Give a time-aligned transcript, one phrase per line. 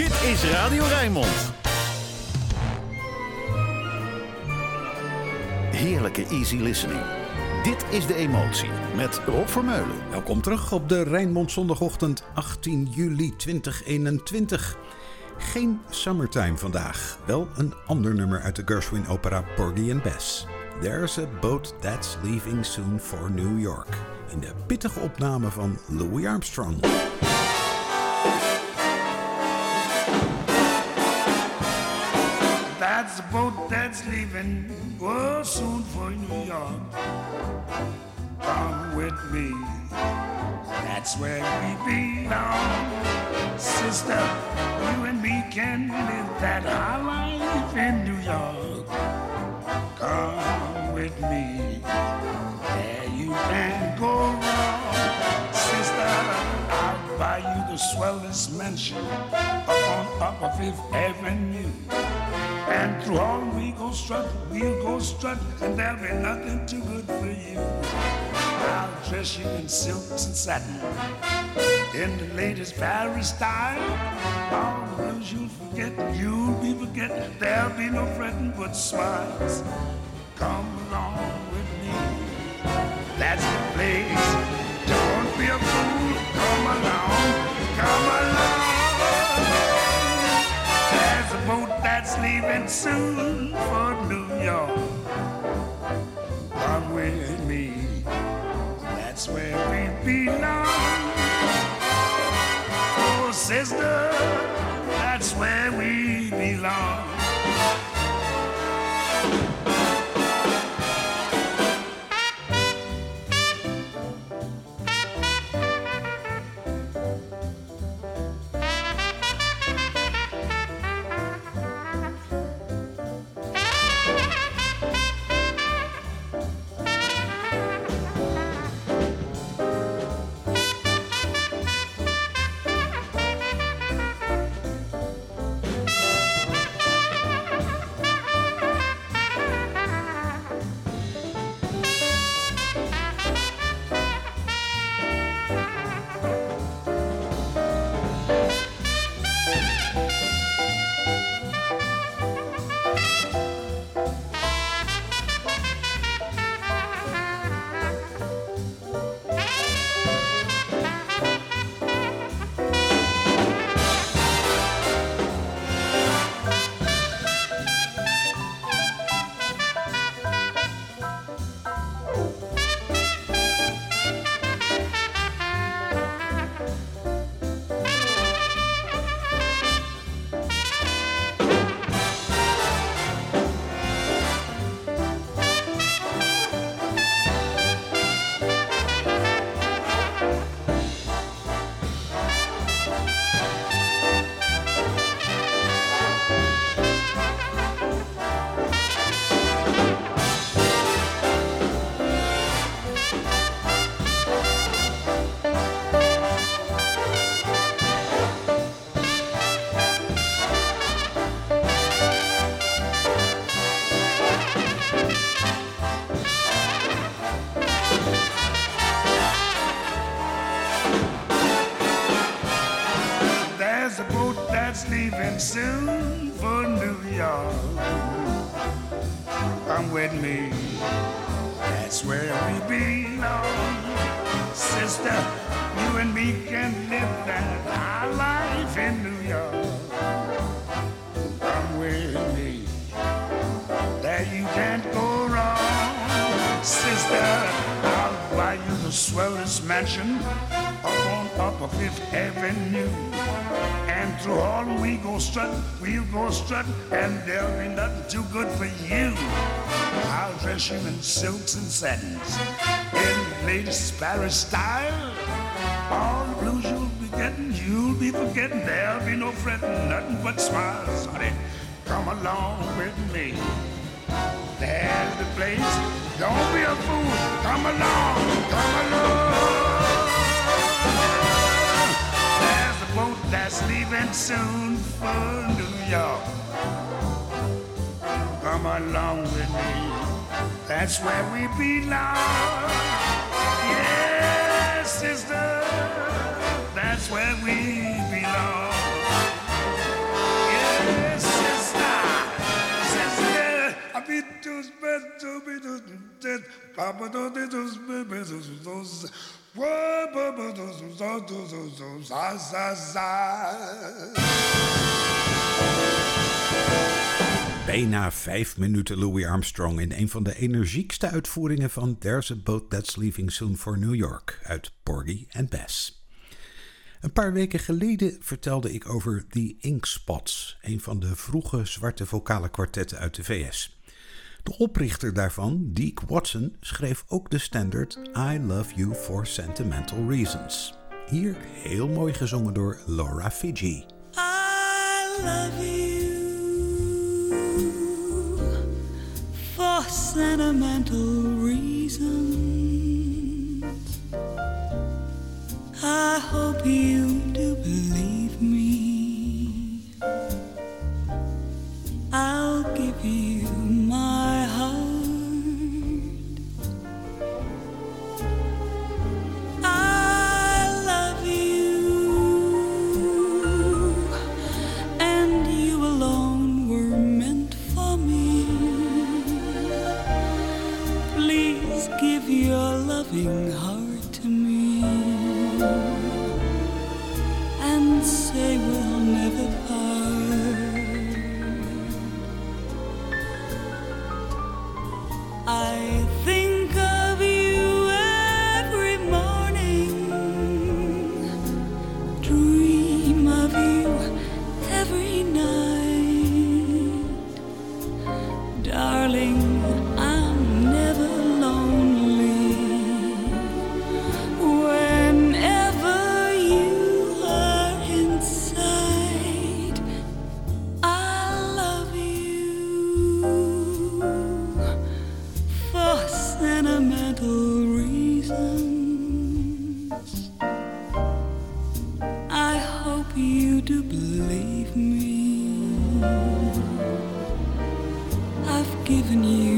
[0.00, 1.52] Dit is Radio Rijnmond.
[5.70, 7.00] Heerlijke easy listening.
[7.62, 10.10] Dit is De Emotie met Rob Vermeulen.
[10.10, 14.76] Welkom terug op de Rijnmond zondagochtend 18 juli 2021.
[15.38, 20.46] Geen summertime vandaag, wel een ander nummer uit de Gershwin opera Porgy and Bess.
[20.80, 23.96] There's a boat that's leaving soon for New York.
[24.28, 26.80] In de pittige opname van Louis Armstrong.
[34.10, 34.66] Leaving
[35.00, 36.82] oh, soon for New York.
[38.42, 39.48] Come with me.
[40.86, 43.58] That's where we belong.
[43.58, 44.22] Sister,
[44.82, 48.86] you and me can live that high life in New York.
[49.96, 51.80] Come with me.
[52.74, 55.52] There you can go wrong.
[55.52, 56.10] Sister,
[56.82, 62.59] I'll buy you the swellest mansion up on Upper Fifth Avenue.
[62.70, 67.04] And through all we go strut, we'll go strut, and there'll be nothing too good
[67.04, 67.58] for you.
[68.70, 70.76] I'll dress you in silks and satin,
[71.94, 73.82] in the latest Paris style.
[74.52, 77.34] All the blues you'll forget, you'll be forgetting.
[77.40, 79.64] There'll be no fretting but smiles.
[80.36, 81.18] Come along
[81.50, 81.90] with me,
[83.18, 84.28] that's the place.
[84.86, 87.34] Don't be a fool, come along,
[87.76, 88.39] come along.
[92.10, 94.78] Boat leaving soon for New York.
[96.50, 97.72] Come with me,
[98.82, 100.66] that's where we belong.
[102.98, 104.10] Oh, sister,
[104.98, 106.89] that's where we belong.
[225.50, 227.54] Soon for New York.
[229.66, 230.48] Come with me,
[231.58, 234.54] that's where we belong.
[234.54, 235.18] Sister,
[235.80, 239.66] you and me can live that high life in New York.
[241.40, 242.64] Come with me,
[244.02, 246.62] there you can't go wrong.
[246.62, 247.26] Sister,
[247.98, 250.20] I'll buy you the swellest mansion
[251.40, 252.90] up Upper Fifth Avenue.
[253.88, 255.50] And through all we go strut,
[255.80, 259.14] we'll go strut, and there'll be nothing too good for you.
[260.16, 262.38] I'll dress you in silks and satins,
[262.94, 265.12] in latest Paris style.
[265.90, 268.60] All the blues you'll be getting, you'll be forgetting.
[268.66, 271.32] There'll be no fretting, nothing but smiles, honey.
[271.86, 273.34] Come along with me.
[274.60, 275.72] There's the place.
[276.18, 277.10] Don't be a fool.
[277.42, 278.16] Come along,
[278.50, 279.69] come along.
[283.30, 286.20] that's leaving soon for New York.
[288.42, 289.70] Come along with me,
[290.66, 292.16] that's where we belong.
[293.70, 295.64] Yes, sister,
[296.74, 297.56] that's where we
[298.10, 298.72] belong.
[300.50, 302.02] Yeah, sister,
[302.82, 303.76] sister,
[317.66, 322.70] Bijna vijf minuten Louis Armstrong in een van de energiekste uitvoeringen van There's a Boat
[322.70, 326.04] That's Leaving Soon for New York uit Porgy and Bess.
[327.00, 332.06] Een paar weken geleden vertelde ik over The Ink Spots, een van de vroege zwarte
[332.06, 333.79] vocale kwartetten uit de VS.
[334.42, 340.74] De oprichter daarvan, Deke Watson, schreef ook de standard I Love You for Sentimental Reasons.
[341.08, 343.84] Hier heel mooi gezongen door Laura Fiji.
[344.14, 346.00] I love you
[349.54, 352.30] for sentimental reasons.
[355.82, 358.09] I hope you do believe
[433.20, 436.02] you do believe me.
[438.46, 439.49] I've given you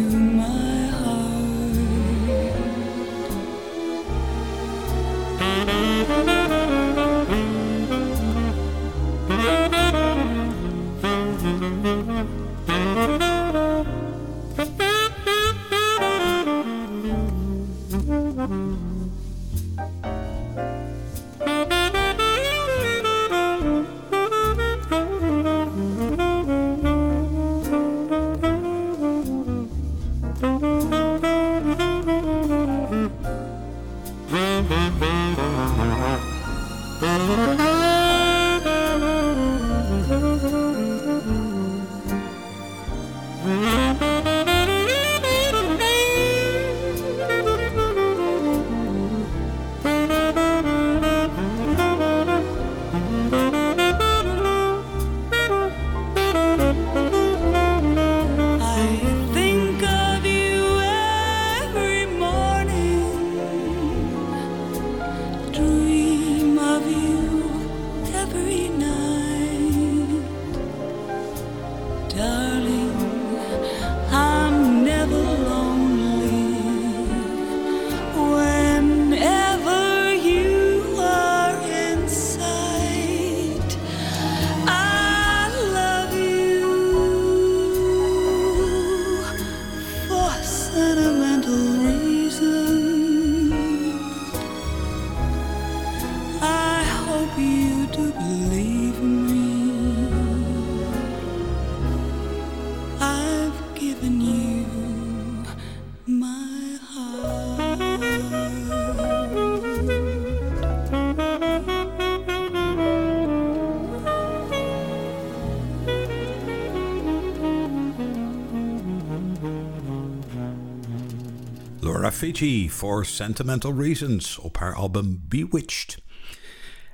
[122.22, 125.98] Fiji for Sentimental Reasons op haar album Bewitched.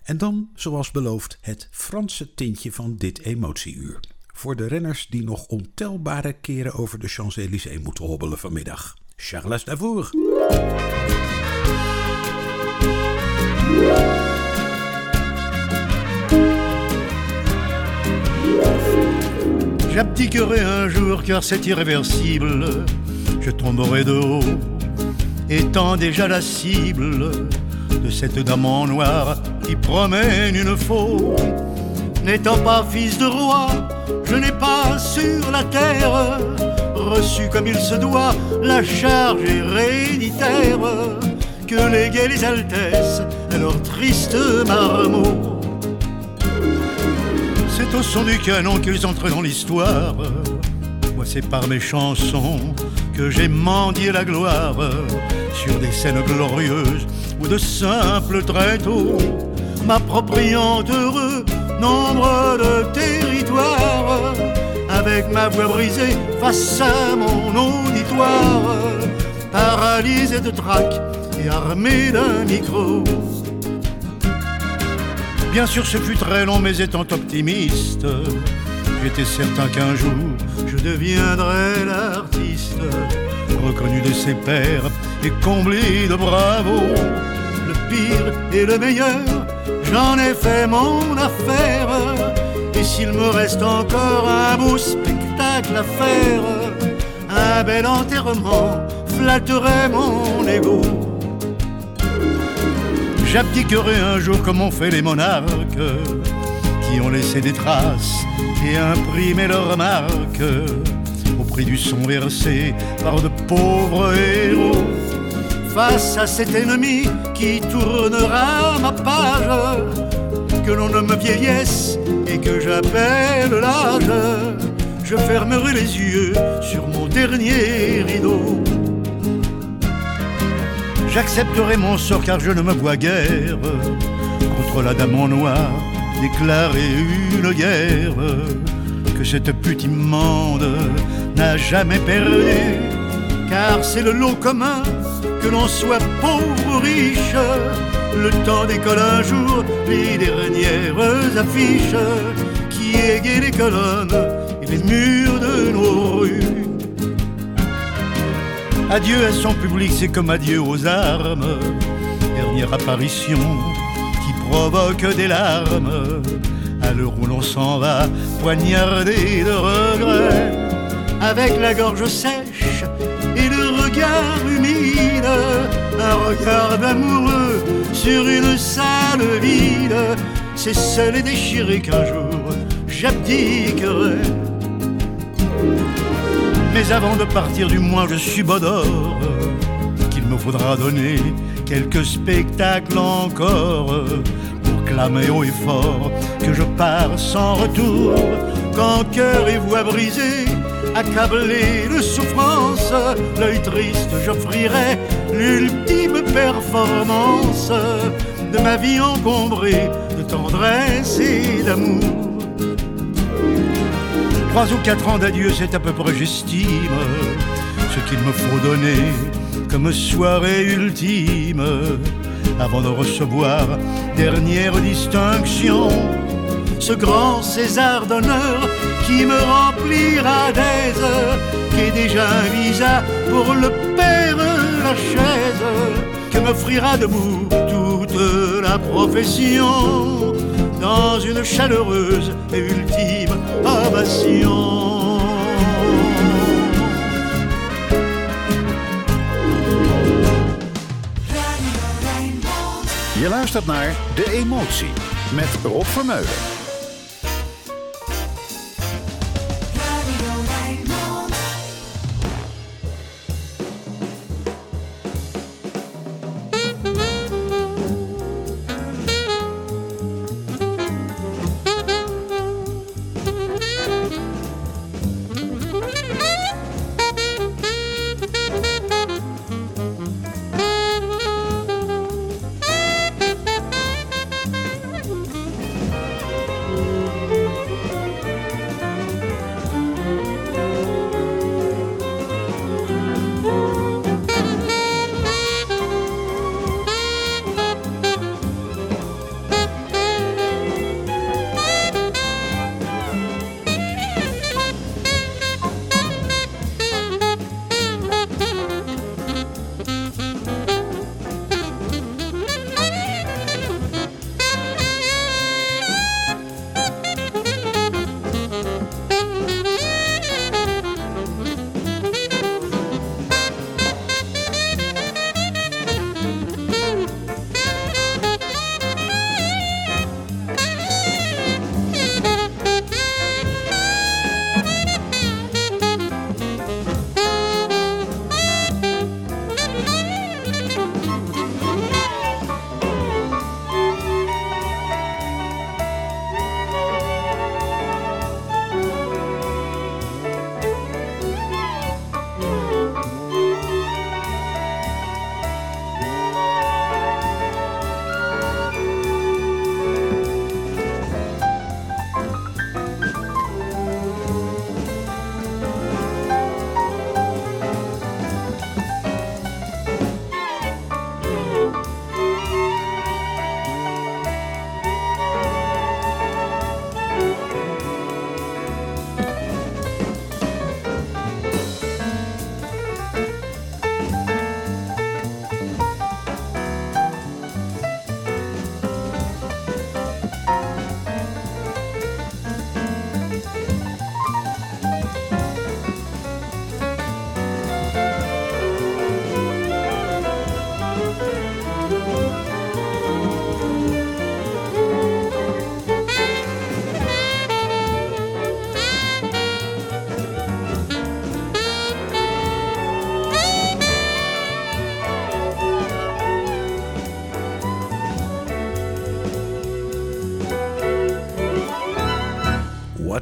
[0.03, 4.01] En dan, zoals beloofd, het Franse tintje van dit emotieuur.
[4.27, 8.97] Voor de renners die nog ontelbare keren over de Champs-Élysées moeten hobbelen vanmiddag.
[9.17, 10.11] Charles Davour.
[19.93, 22.85] J'abdiquerai un jour car c'est irréversible.
[23.41, 24.78] Je tomberai de haut,
[25.51, 27.31] étant déjà la cible
[28.03, 29.37] de cette dame en noir
[29.67, 31.37] qui promène une faux.
[32.25, 33.69] N'étant pas fils de roi,
[34.25, 36.39] je n'ai pas sur la terre
[36.95, 40.79] reçu comme il se doit la charge héréditaire
[41.67, 44.37] que léguaient les altesses à leur triste
[44.67, 45.61] marmot.
[47.69, 50.15] C'est au son du canon qu'ils entrent dans l'histoire.
[51.17, 52.75] Moi, c'est par mes chansons
[53.17, 54.77] que j'ai mendié la gloire
[55.65, 57.07] sur des scènes glorieuses
[57.41, 59.19] ou de simples tréteaux,
[59.87, 61.45] m'appropriant heureux
[61.81, 64.35] nombre de territoires
[64.89, 68.77] avec ma voix brisée face à mon auditoire,
[69.53, 71.01] paralysé de trac
[71.43, 73.05] et armé d'un micro.
[75.53, 78.07] Bien sûr, ce fut très long, mais étant optimiste,
[79.03, 80.13] j'étais certain qu'un jour
[80.67, 82.83] je deviendrais l'artiste,
[83.59, 84.91] reconnu de ses pairs
[85.25, 86.81] et comblé de bravo.
[87.67, 89.47] Le pire et le meilleur,
[89.91, 91.89] j'en ai fait mon affaire.
[92.75, 96.43] Et s'il me reste encore un beau spectacle à faire,
[97.31, 100.81] un bel enterrement flatterait mon ego.
[103.27, 105.93] J'abdiquerai un jour comme ont fait les monarques
[106.91, 108.15] qui ont laissé des traces
[108.67, 110.43] et imprimé leurs marques
[111.59, 112.73] prix du son versé
[113.03, 114.85] par de pauvres héros.
[115.75, 119.83] Face à cet ennemi qui tournera ma page,
[120.65, 121.99] que l'on nomme vieillesse
[122.29, 124.13] et que j'appelle l'âge,
[125.03, 128.63] je fermerai les yeux sur mon dernier rideau.
[131.13, 133.59] J'accepterai mon sort car je ne me vois guère
[134.57, 135.71] contre la dame en noir
[136.21, 136.89] déclarer
[137.37, 138.15] une guerre
[139.19, 140.69] que cette pute immonde
[141.39, 142.43] n'a jamais perdu
[143.49, 144.83] car c'est le lot commun
[145.41, 147.37] que l'on soit pauvre ou riche
[148.17, 152.05] le temps décolle un jour les dernières affiches
[152.71, 154.19] qui égayent les colonnes
[154.63, 156.59] et les murs de nos rues
[158.91, 161.59] Adieu à son public, c'est comme adieu aux armes.
[162.35, 163.39] Dernière apparition
[164.23, 166.23] qui provoque des larmes.
[166.81, 168.07] À l'heure où l'on s'en va,
[168.41, 170.68] poignardé de regrets,
[171.21, 172.85] avec la gorge sèche
[173.37, 175.29] et le regard humide,
[176.01, 179.97] un regard d'amoureux sur une salle vide.
[180.55, 182.55] C'est seul et déchiré qu'un jour
[182.89, 184.17] j'abdiquerai.
[186.75, 189.17] Mais avant de partir, du moins je subodore
[190.11, 191.17] qu'il me faudra donner
[191.65, 194.05] quelques spectacles encore
[194.63, 196.11] pour clamer haut et fort
[196.41, 198.15] que je pars sans retour.
[198.75, 200.47] Quand cœur et voix brisés,
[200.99, 202.93] accablés de souffrance,
[203.39, 204.99] l'œil triste, j'offrirai
[205.33, 207.71] l'ultime performance
[208.53, 212.03] de ma vie encombrée de tendresse et d'amour.
[214.51, 216.99] Trois ou quatre ans d'adieu, c'est à peu près, j'estime,
[217.95, 219.03] ce qu'il me faut donner
[219.71, 221.65] comme soirée ultime
[222.59, 223.69] avant de recevoir
[224.17, 226.18] dernière distinction.
[226.81, 228.69] Ce grand César d'honneur
[229.07, 231.05] qui me remplira d'aise,
[231.71, 234.39] qui est déjà un visa pour le père
[234.97, 235.65] chaise,
[236.31, 238.19] que m'offrira debout toute
[238.63, 240.35] la profession
[240.81, 245.19] dans une chaleureuse et ultime ovation.
[253.21, 254.93] Je luistert naar De Emotie
[255.35, 256.58] met Rob Vermeulen.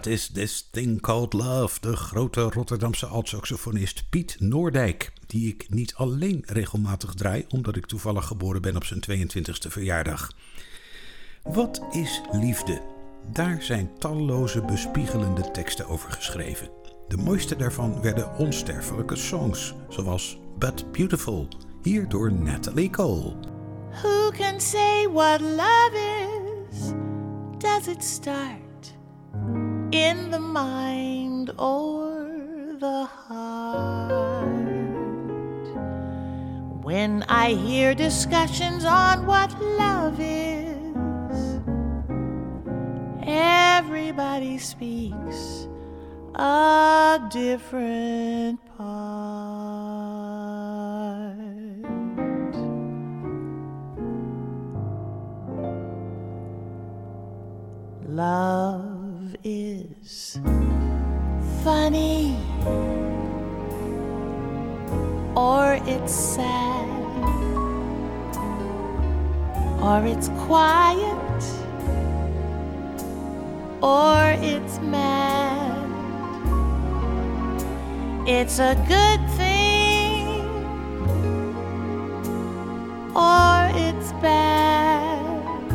[0.06, 1.80] Is this thing called love?
[1.80, 8.26] De grote Rotterdamse altsaxofonist Piet Noordijk, die ik niet alleen regelmatig draai, omdat ik toevallig
[8.26, 10.32] geboren ben op zijn 22e verjaardag.
[11.42, 12.82] Wat is liefde?
[13.32, 16.70] Daar zijn talloze bespiegelende teksten over geschreven.
[17.08, 21.48] De mooiste daarvan werden onsterfelijke songs, zoals But Beautiful,
[21.82, 23.34] hier door Natalie Cole.
[24.02, 25.92] Who can say what love
[26.70, 26.78] is?
[27.58, 28.94] Does it start?
[29.96, 32.28] In the mind or
[32.78, 34.46] the heart.
[36.82, 41.60] When I hear discussions on what love is,
[43.22, 45.66] everybody speaks
[46.34, 49.16] a different part.
[58.08, 58.95] Love
[59.48, 60.40] is
[61.62, 62.36] funny
[65.36, 66.88] or it's sad
[69.80, 71.42] or it's quiet
[73.80, 75.86] or it's mad.
[78.26, 80.42] It's a good thing
[83.14, 85.70] or it's bad,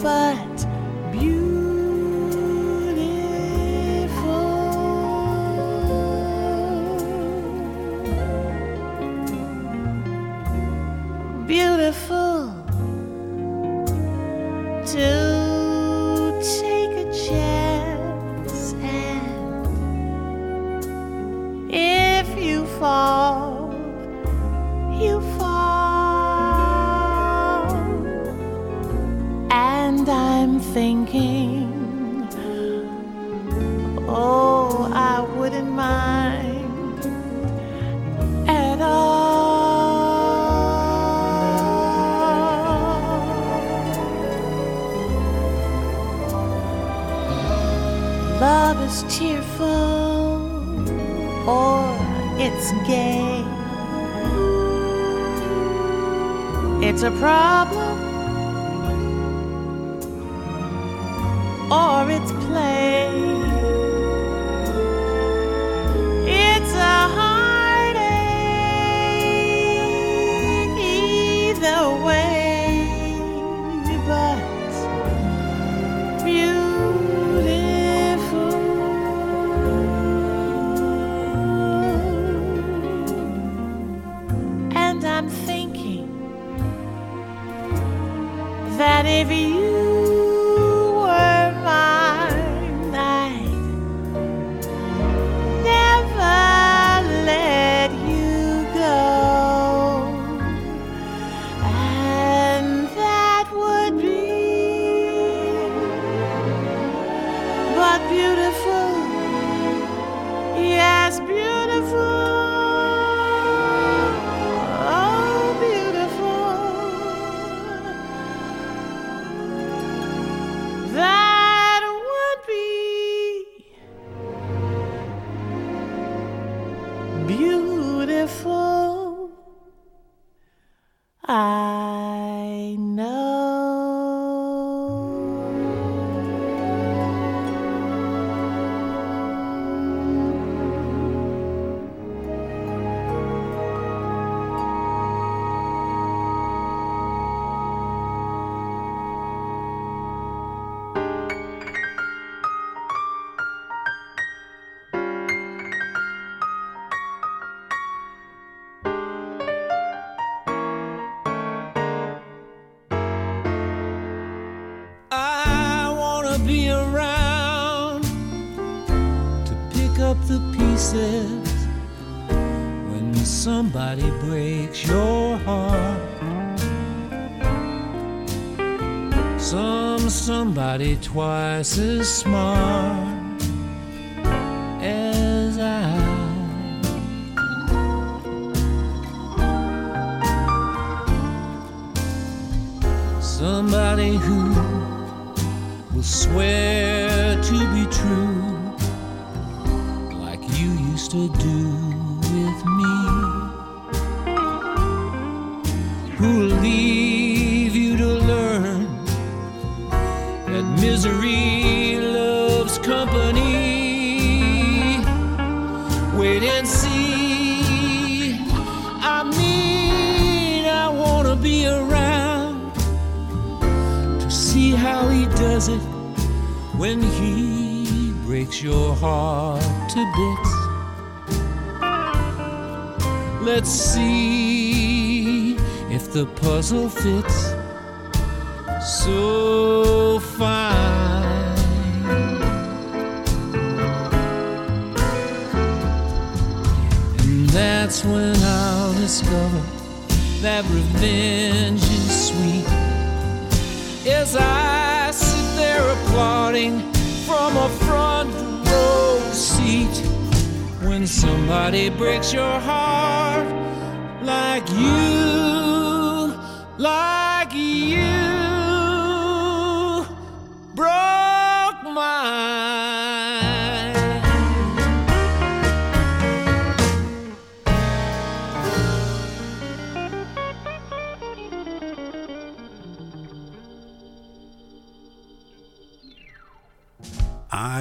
[0.00, 0.81] but
[173.94, 176.00] somebody breaks your heart.
[179.38, 182.51] Some somebody twice as smart
[216.62, 218.38] and see.
[219.14, 222.72] I mean, I wanna be around
[224.20, 225.82] to see how he does it
[226.80, 229.60] when he breaks your heart
[229.94, 230.52] to bits.
[233.42, 235.56] Let's see
[235.90, 237.54] if the puzzle fits
[239.02, 241.11] so fine.
[247.82, 249.60] That's when I'll discover
[250.40, 252.68] that revenge is sweet.
[254.08, 256.78] As I sit there applauding
[257.26, 258.32] from a front
[258.68, 259.96] row seat
[260.86, 263.48] when somebody breaks your heart
[264.22, 266.38] like you,
[266.78, 268.21] like you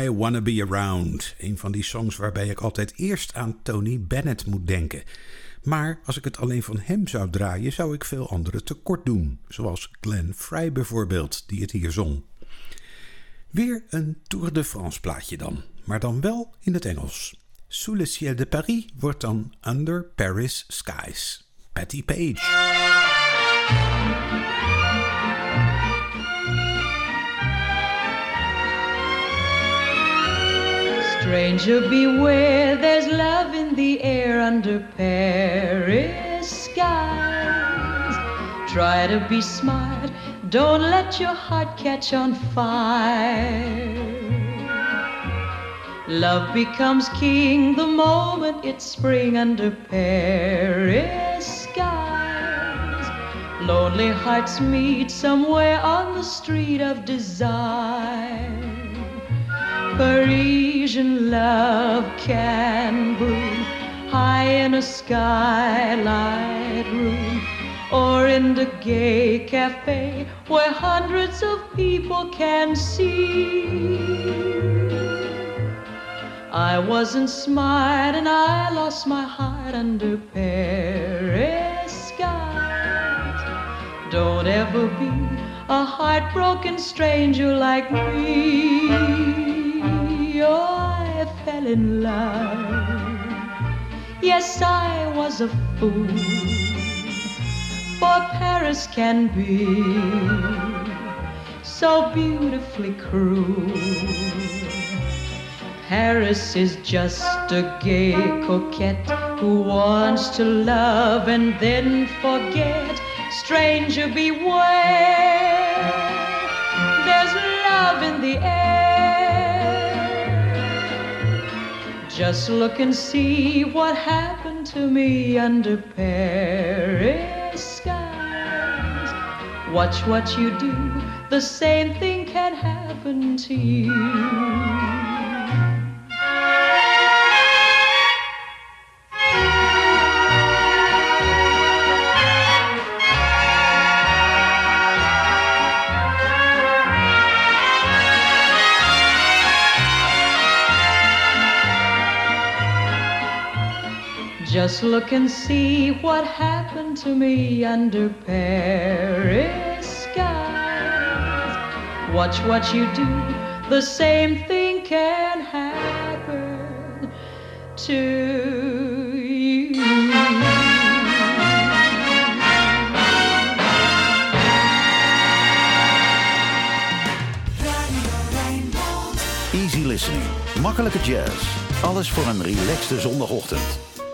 [0.01, 1.35] I Wanna Be Around.
[1.37, 5.03] Een van die songs waarbij ik altijd eerst aan Tony Bennett moet denken.
[5.63, 9.39] Maar als ik het alleen van hem zou draaien, zou ik veel anderen tekort doen.
[9.47, 12.23] Zoals Glenn Fry bijvoorbeeld, die het hier zong.
[13.49, 17.39] Weer een Tour de France plaatje dan, maar dan wel in het Engels.
[17.67, 21.49] Sous le ciel de Paris wordt dan Under Paris Skies.
[21.73, 22.39] Patty Page.
[31.31, 38.15] Stranger, beware, there's love in the air under Paris skies.
[38.69, 40.11] Try to be smart,
[40.49, 43.95] don't let your heart catch on fire.
[46.09, 53.07] Love becomes king the moment it's spring under Paris skies.
[53.61, 58.60] Lonely hearts meet somewhere on the street of desire.
[60.01, 63.53] Parisian love can bloom
[64.09, 67.39] high in a skylight room
[67.93, 73.99] or in the gay cafe where hundreds of people can see.
[76.51, 83.41] I wasn't smart and I lost my heart under Paris skies.
[84.11, 85.11] Don't ever be
[85.69, 89.50] a heartbroken stranger like me.
[90.53, 93.01] I fell in love.
[94.21, 95.47] Yes, I was a
[95.79, 96.07] fool.
[97.99, 99.65] For Paris can be
[101.63, 103.71] so beautifully cruel.
[105.87, 108.13] Paris is just a gay
[108.45, 109.09] coquette
[109.39, 113.01] who wants to love and then forget.
[113.43, 115.81] Stranger, beware.
[117.05, 117.33] There's
[117.67, 118.80] love in the air.
[122.21, 129.09] Just look and see what happened to me under Paris skies.
[129.73, 135.00] Watch what you do, the same thing can happen to you.
[154.61, 161.73] Just look and see what happened to me under Paris skies.
[162.13, 163.07] Watch what you do,
[163.69, 167.09] the same thing can happen
[167.75, 167.93] to
[169.15, 169.81] you.
[179.53, 180.23] Easy listening,
[180.61, 181.55] makkelijke jazz.
[181.83, 183.90] Alles voor een relaxte zondagochtend.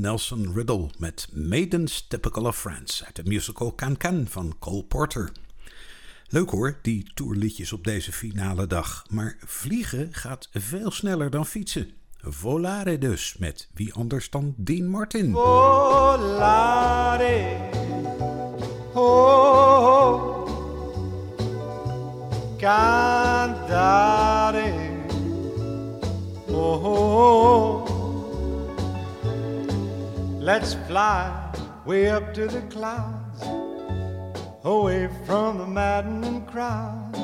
[0.00, 5.32] Nelson Riddle met Maidens Typical of France uit de musical Can Can van Cole Porter.
[6.28, 9.04] Leuk hoor, die tourliedjes op deze finale dag.
[9.10, 11.90] Maar vliegen gaat veel sneller dan fietsen.
[12.20, 15.32] Volare dus, met wie anders dan Dean Martin.
[15.32, 16.78] Volare,
[18.94, 20.48] oh,
[22.58, 23.38] cantare,
[26.48, 27.49] oh,
[30.52, 31.30] let's fly
[31.86, 33.40] way up to the clouds,
[34.64, 37.20] away from the maddening crowds.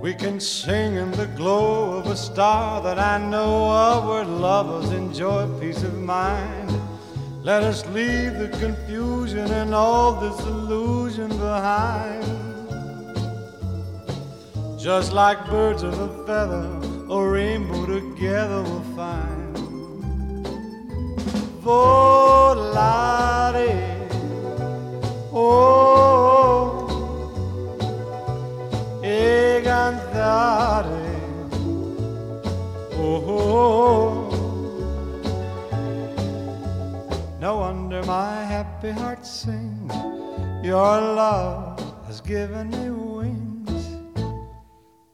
[0.00, 4.92] We can sing in the glow of a star that I know of where lovers
[4.92, 6.70] enjoy peace of mind.
[7.42, 12.24] Let us leave the confusion and all this illusion behind.
[14.78, 16.66] Just like birds of a feather,
[17.10, 19.41] a rainbow together we'll find.
[21.62, 22.88] Volare,
[25.30, 26.88] oh,
[29.00, 31.20] e cantare,
[32.98, 34.28] oh.
[37.38, 39.94] No wonder my happy heart sings.
[40.64, 44.00] Your love has given me wings.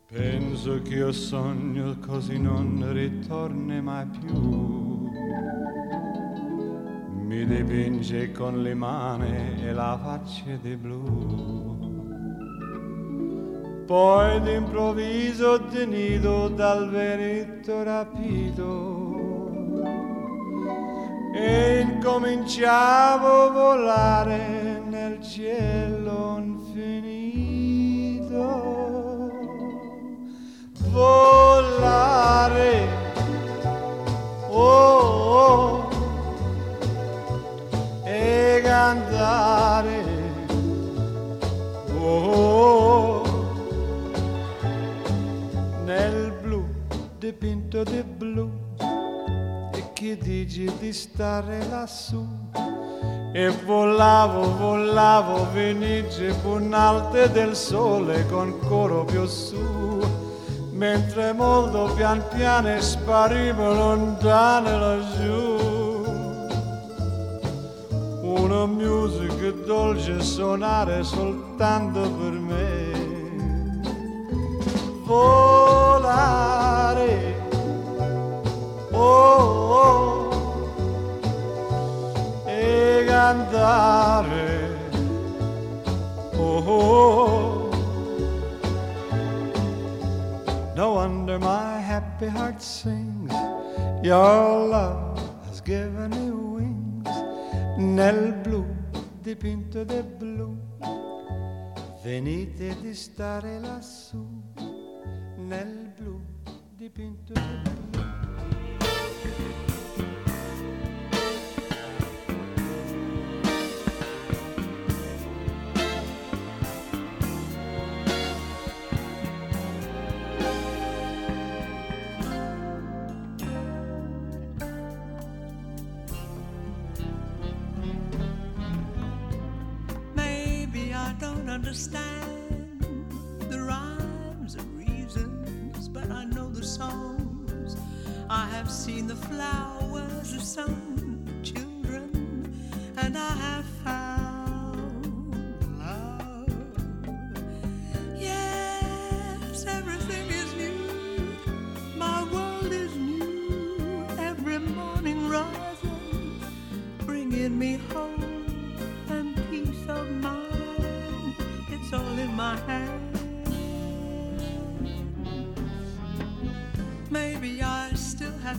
[0.06, 4.96] Penso che io sogno così non ritorni mai più.
[7.28, 11.76] Mi dipinge con le mani e la faccia di blu.
[13.84, 19.50] Poi d'improvviso tenido dal veretto rapito
[21.34, 27.66] e incominciavo a volare nel cielo infinito.
[30.90, 32.88] Volare,
[34.48, 35.97] oh, oh
[38.10, 40.02] e cantare,
[42.00, 43.22] oh,
[45.84, 46.64] nel blu
[47.18, 48.50] dipinto di blu
[49.74, 52.26] e chi dici di stare lassù?
[53.34, 60.00] E volavo, volavo, venice punalte del sole con coro più su.
[60.72, 65.47] Mentre molto pian piano sparivo lontane laggiù
[69.08, 72.92] musica dolce suonare soltanto per me
[75.04, 76.26] volare
[78.92, 79.00] oh,
[79.72, 80.28] oh
[82.44, 84.76] e cantare
[86.36, 87.66] oh, oh
[90.74, 93.32] No wonder my happy heart sings.
[94.00, 95.18] Your love
[95.48, 97.08] has given me wings.
[97.76, 98.77] Nel blu
[99.28, 100.56] dipinto di blu.
[102.02, 104.24] Venite di stare lassù.
[105.36, 106.18] Nel blu
[106.74, 107.87] dipinto di blu.
[131.78, 133.14] Understand
[133.48, 137.76] the rhymes and reasons, but I know the songs.
[138.28, 142.52] I have seen the flowers of some children,
[142.96, 146.50] and I have found love.
[148.18, 151.36] Yes, everything is new.
[151.96, 154.04] My world is new.
[154.18, 156.40] Every morning rising,
[157.06, 158.17] bringing me hope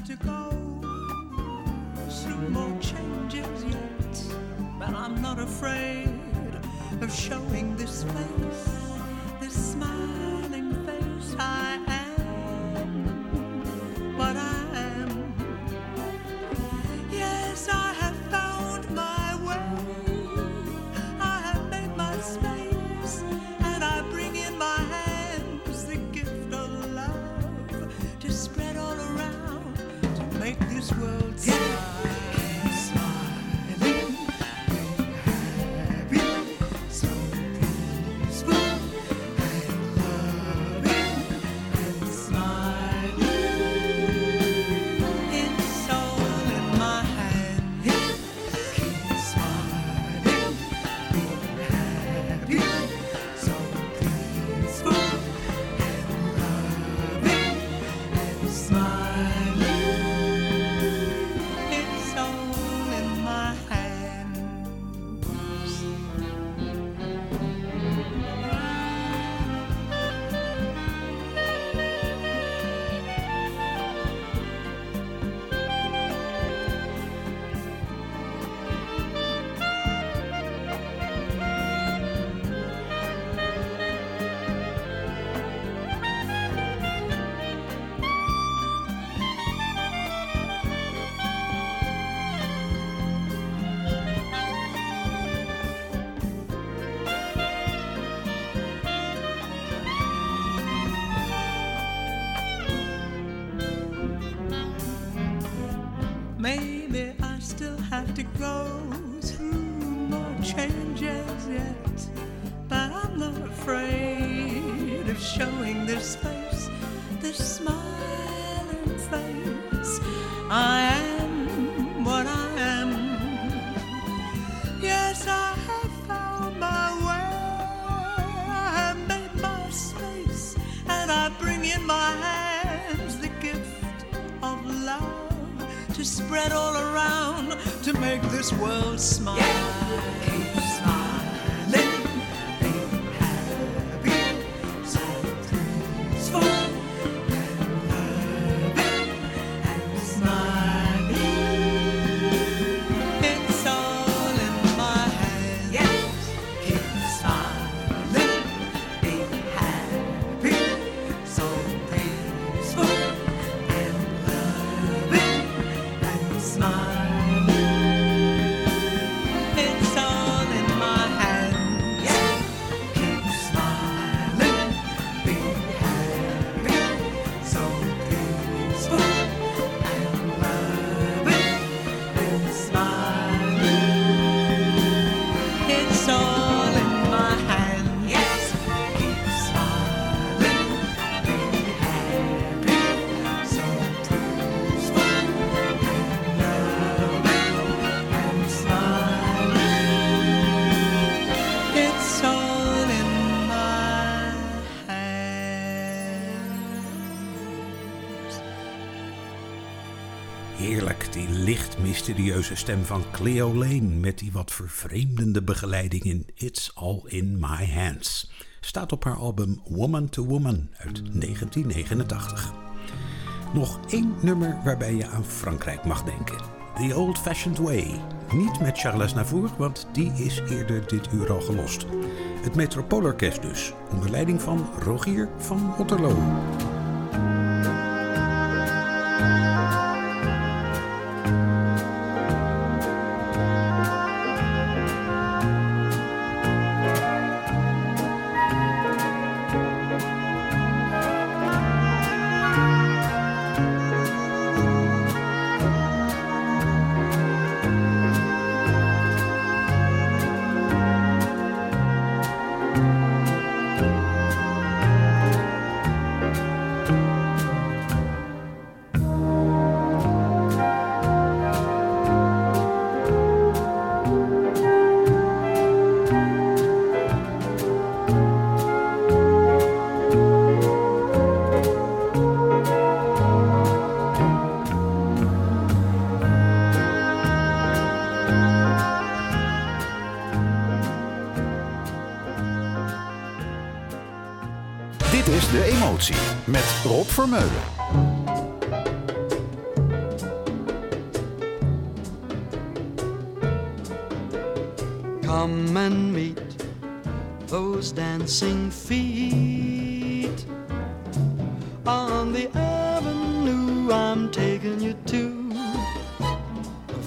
[0.05, 0.49] to go.
[2.09, 4.23] Through more changes yet,
[4.79, 5.98] but I'm not afraid
[211.99, 217.71] mysterieuze stem van Cleo Lane met die wat vervreemdende begeleiding in It's All in My
[217.71, 218.31] Hands.
[218.59, 222.53] Staat op haar album Woman to Woman uit 1989.
[223.53, 226.37] Nog één nummer waarbij je aan Frankrijk mag denken.
[226.75, 228.01] The Old Fashioned Way.
[228.33, 231.85] Niet met Charles Navour, want die is eerder dit uur al gelost.
[232.41, 236.15] Het Metropoolorkest dus, onder leiding van Rogier van Otterlo.
[297.19, 297.33] Come
[305.75, 306.39] and meet
[307.47, 310.45] those dancing feet
[311.85, 315.51] on the avenue I'm taking you to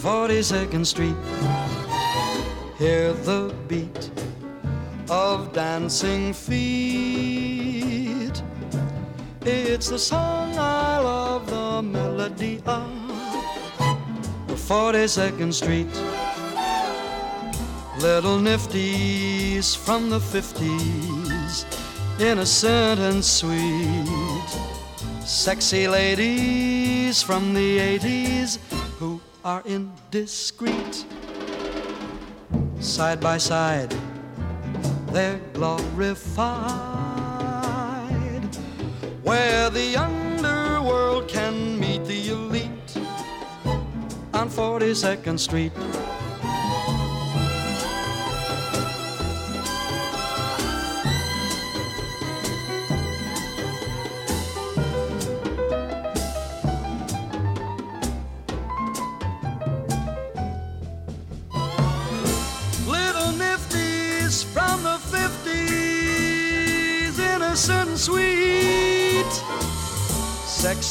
[0.02, 1.16] 42nd Street.
[2.78, 4.10] Hear the beat
[5.08, 7.41] of dancing feet.
[9.44, 12.86] It's the song I love, the melody of
[14.46, 15.88] The 42nd Street.
[18.00, 21.66] Little nifties from the 50s,
[22.20, 24.48] innocent and sweet.
[25.24, 28.58] Sexy ladies from the 80s
[29.00, 31.04] who are indiscreet.
[32.78, 33.92] Side by side,
[35.08, 37.11] they're glorified.
[39.22, 42.96] Where the underworld can meet the elite
[44.34, 45.72] on 42nd Street.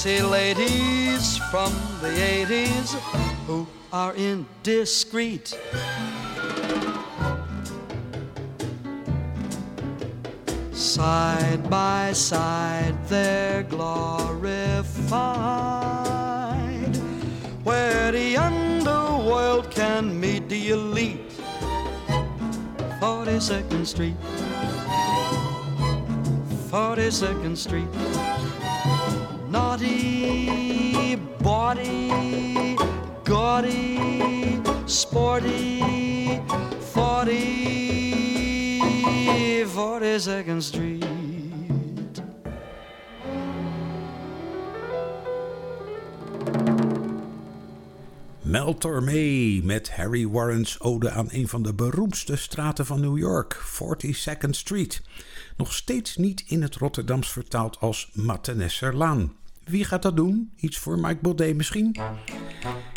[0.02, 1.72] Sexy ladies from
[2.02, 2.95] the 80s
[3.45, 5.56] who are indiscreet.
[10.72, 14.82] Side by side, they're glorified.
[17.64, 21.32] Where the underworld can meet the elite.
[22.99, 24.18] 42nd Street.
[26.72, 27.88] 42nd Street.
[29.52, 32.76] Naughty, body,
[33.26, 36.39] gaudy, sporty,
[36.93, 38.80] 40,
[39.66, 41.06] 42nd Street.
[48.41, 53.62] Mel Tormé met Harry Warren's ode aan een van de beroemdste straten van New York,
[53.84, 55.02] 42nd Street.
[55.58, 59.39] Nog steeds niet in het Rotterdams vertaald als Mattenesserlaan.
[59.72, 60.51] Wie gaat dat doen?
[60.55, 61.95] Iets voor Mike Baudet misschien?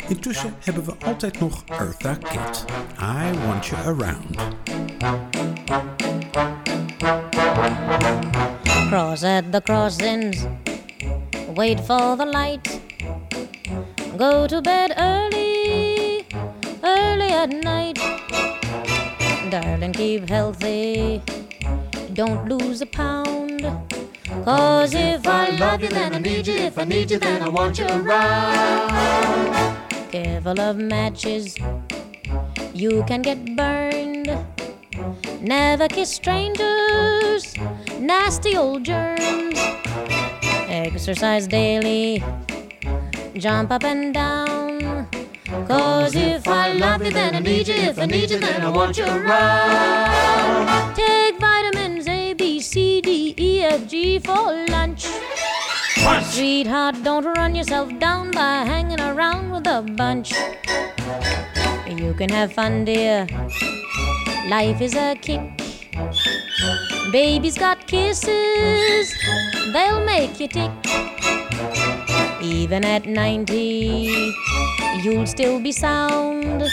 [0.07, 2.65] Intussen hebben we altijd nog Eartha Kitt.
[2.99, 4.35] I want you around.
[8.87, 10.45] Cross at the crossings,
[11.53, 12.79] wait for the light.
[14.17, 16.25] Go to bed early,
[16.81, 17.99] early at night.
[19.49, 21.21] Darling, keep healthy,
[22.13, 23.94] don't lose a pound.
[24.43, 26.55] Cause if I love you, then I need you.
[26.55, 29.77] If I need you, then I want you around.
[30.11, 31.57] Careful of matches,
[32.73, 34.29] you can get burned.
[35.41, 37.53] Never kiss strangers,
[37.99, 39.59] nasty old germs.
[40.67, 42.23] Exercise daily,
[43.35, 45.07] jump up and down.
[45.67, 47.75] Cause if I love you, then I need you.
[47.75, 50.95] If I need you, then I want you around.
[50.95, 53.44] Take vitamins A, B, C, D, E,
[53.87, 55.07] G for lunch.
[56.23, 60.33] Sweetheart, don't run yourself down by hanging around with a bunch.
[61.87, 63.27] You can have fun, dear.
[64.47, 65.41] Life is a kick.
[67.11, 69.13] Baby's got kisses,
[69.73, 70.71] they'll make you tick.
[72.41, 74.33] Even at 90,
[75.03, 76.63] you'll still be sound.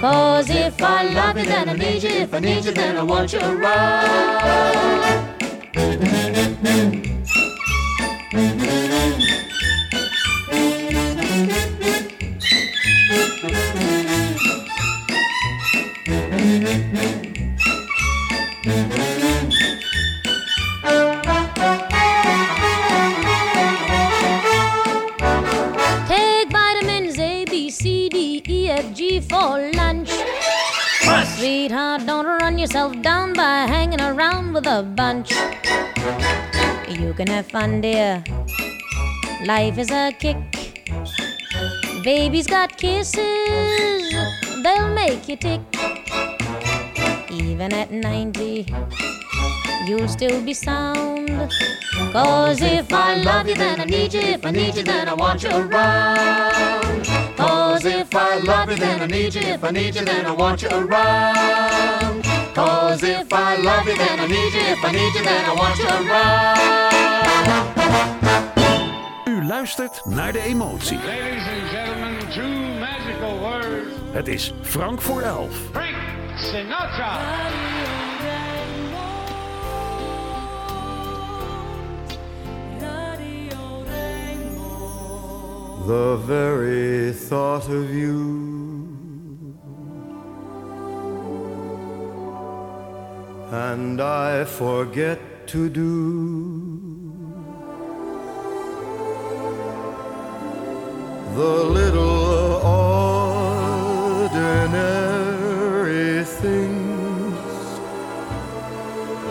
[0.00, 2.10] Cause if I love you, then I need you.
[2.10, 5.37] If I need you, then I want you around.
[5.78, 5.86] Take
[26.50, 30.10] vitamins A, B, C, D, E, F, G for lunch.
[31.36, 33.17] Sweetheart, don't run yourself down by hanging around
[34.66, 35.30] a bunch.
[36.88, 38.24] You can have fun, dear.
[39.44, 40.36] Life is a kick.
[42.02, 44.12] Baby's got kisses,
[44.62, 45.60] they'll make you tick.
[47.30, 48.66] Even at 90,
[49.86, 51.28] you'll still be sound.
[52.12, 54.20] Cause if I love you, then I need you.
[54.20, 57.04] If I need you, then I want you around.
[57.36, 59.42] Cause if I love you, then I need you.
[59.42, 62.17] If I need you, then I want you around.
[62.58, 64.60] Cause if I love you, then I need you.
[64.60, 66.58] If I need you, then I want you around.
[69.24, 70.98] U luistert naar de emotie.
[70.98, 73.90] Ladies and gentlemen, two magical words.
[74.12, 75.56] Het is Frank voor elf.
[75.72, 75.96] Frank
[76.36, 77.18] Sinatra.
[85.86, 88.87] The very thought of you
[93.50, 97.08] and I forget to do
[101.34, 102.60] the little
[104.26, 107.38] ordinary things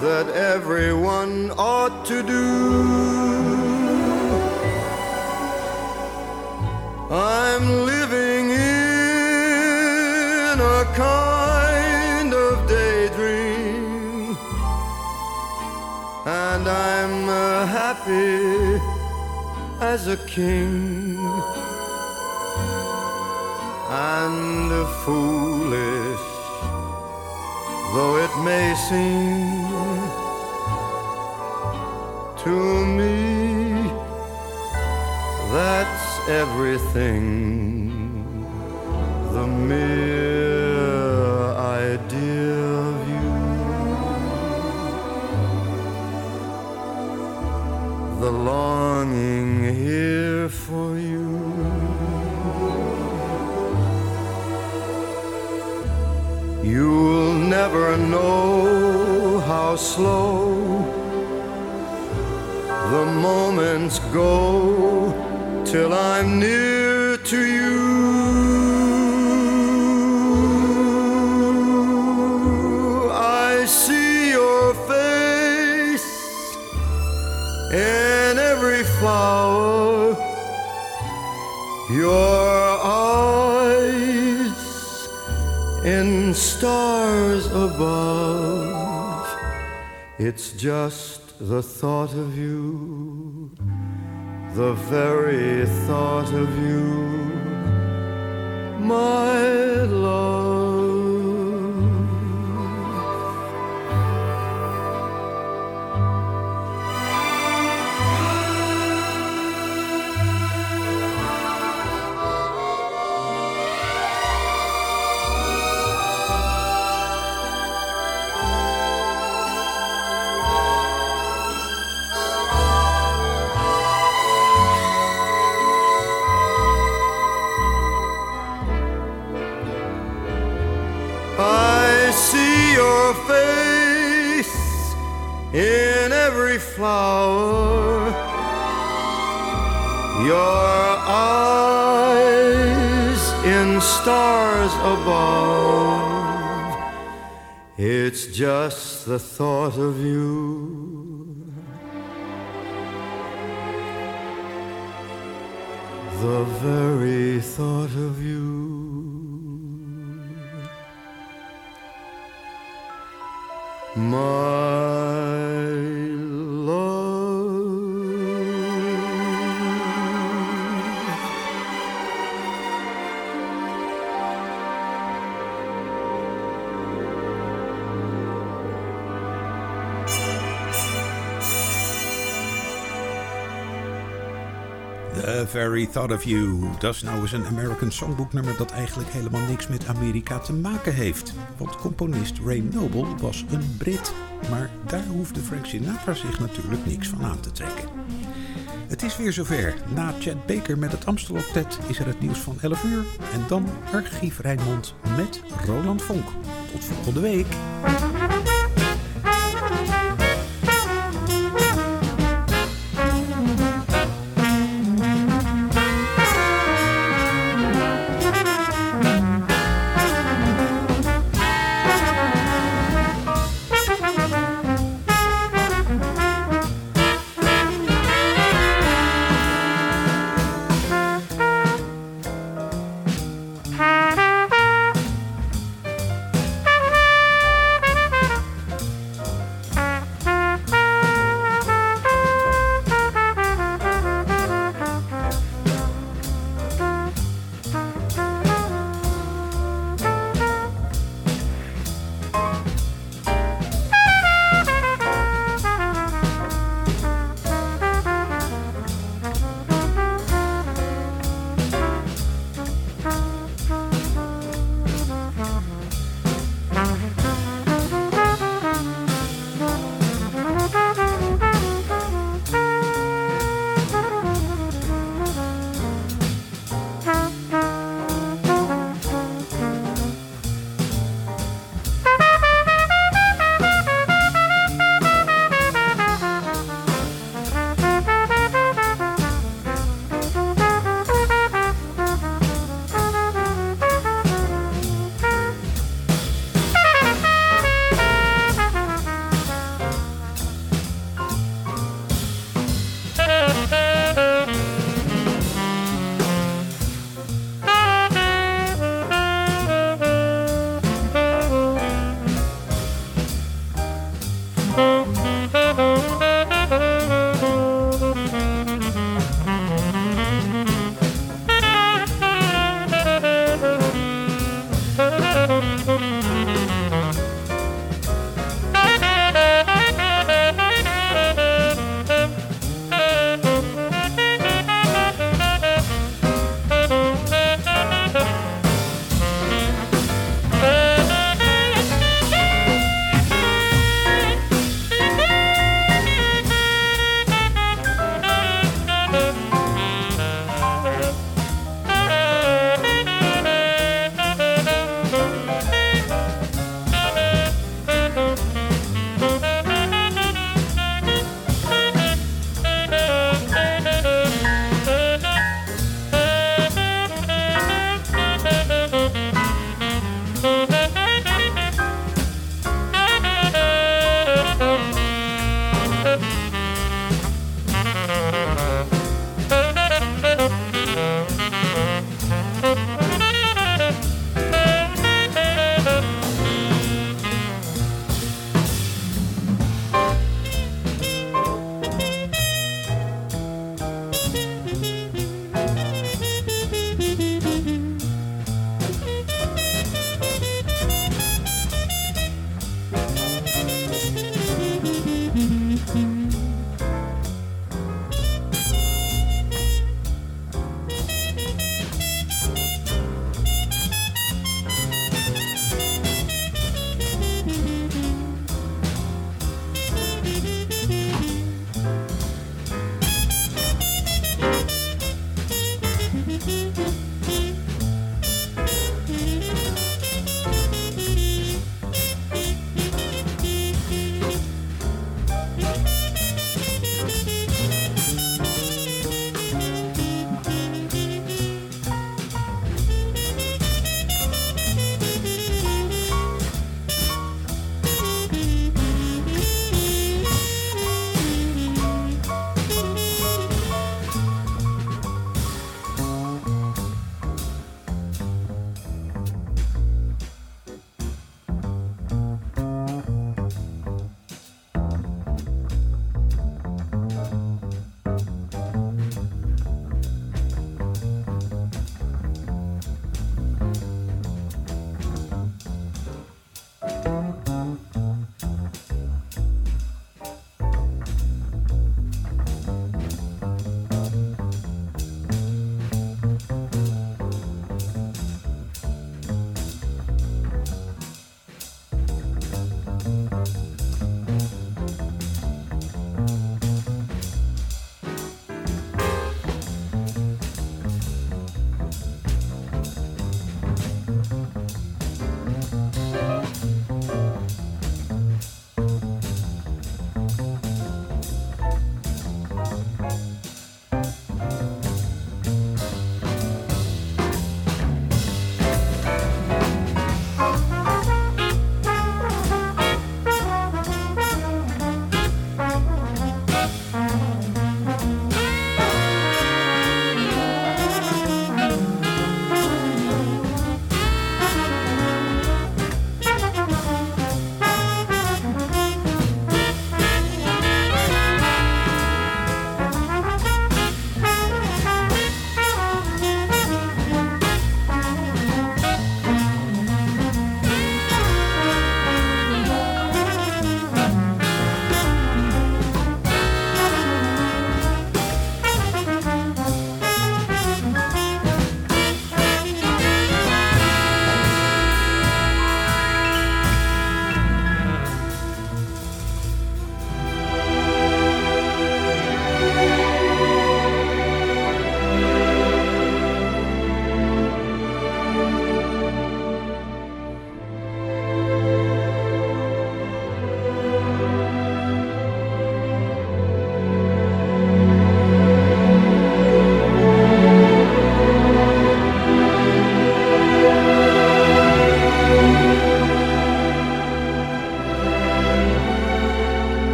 [0.00, 2.37] that everyone ought to do.
[28.88, 29.68] Seem
[32.42, 33.18] to me
[35.52, 37.18] that's everything.
[39.32, 39.46] The
[91.40, 93.50] the thought of you,
[94.54, 97.17] the very thought of you,
[149.08, 151.34] the thought of you.
[156.20, 158.48] The very thought of you.
[163.96, 164.57] My
[185.48, 186.68] Very Thought of You.
[186.78, 190.52] Dat is nou eens een American Songbook nummer dat eigenlijk helemaal niks met Amerika te
[190.52, 191.32] maken heeft.
[191.56, 194.12] Want componist Ray Noble was een Brit.
[194.50, 197.88] Maar daar hoefde Frank Sinatra zich natuurlijk niks van aan te trekken.
[198.88, 199.74] Het is weer zover.
[199.94, 203.04] Na Chad Baker met het Amstel Octet is er het nieuws van 11 uur.
[203.32, 206.26] En dan Archief Rijnmond met Roland Vonk.
[206.72, 207.46] Tot volgende week.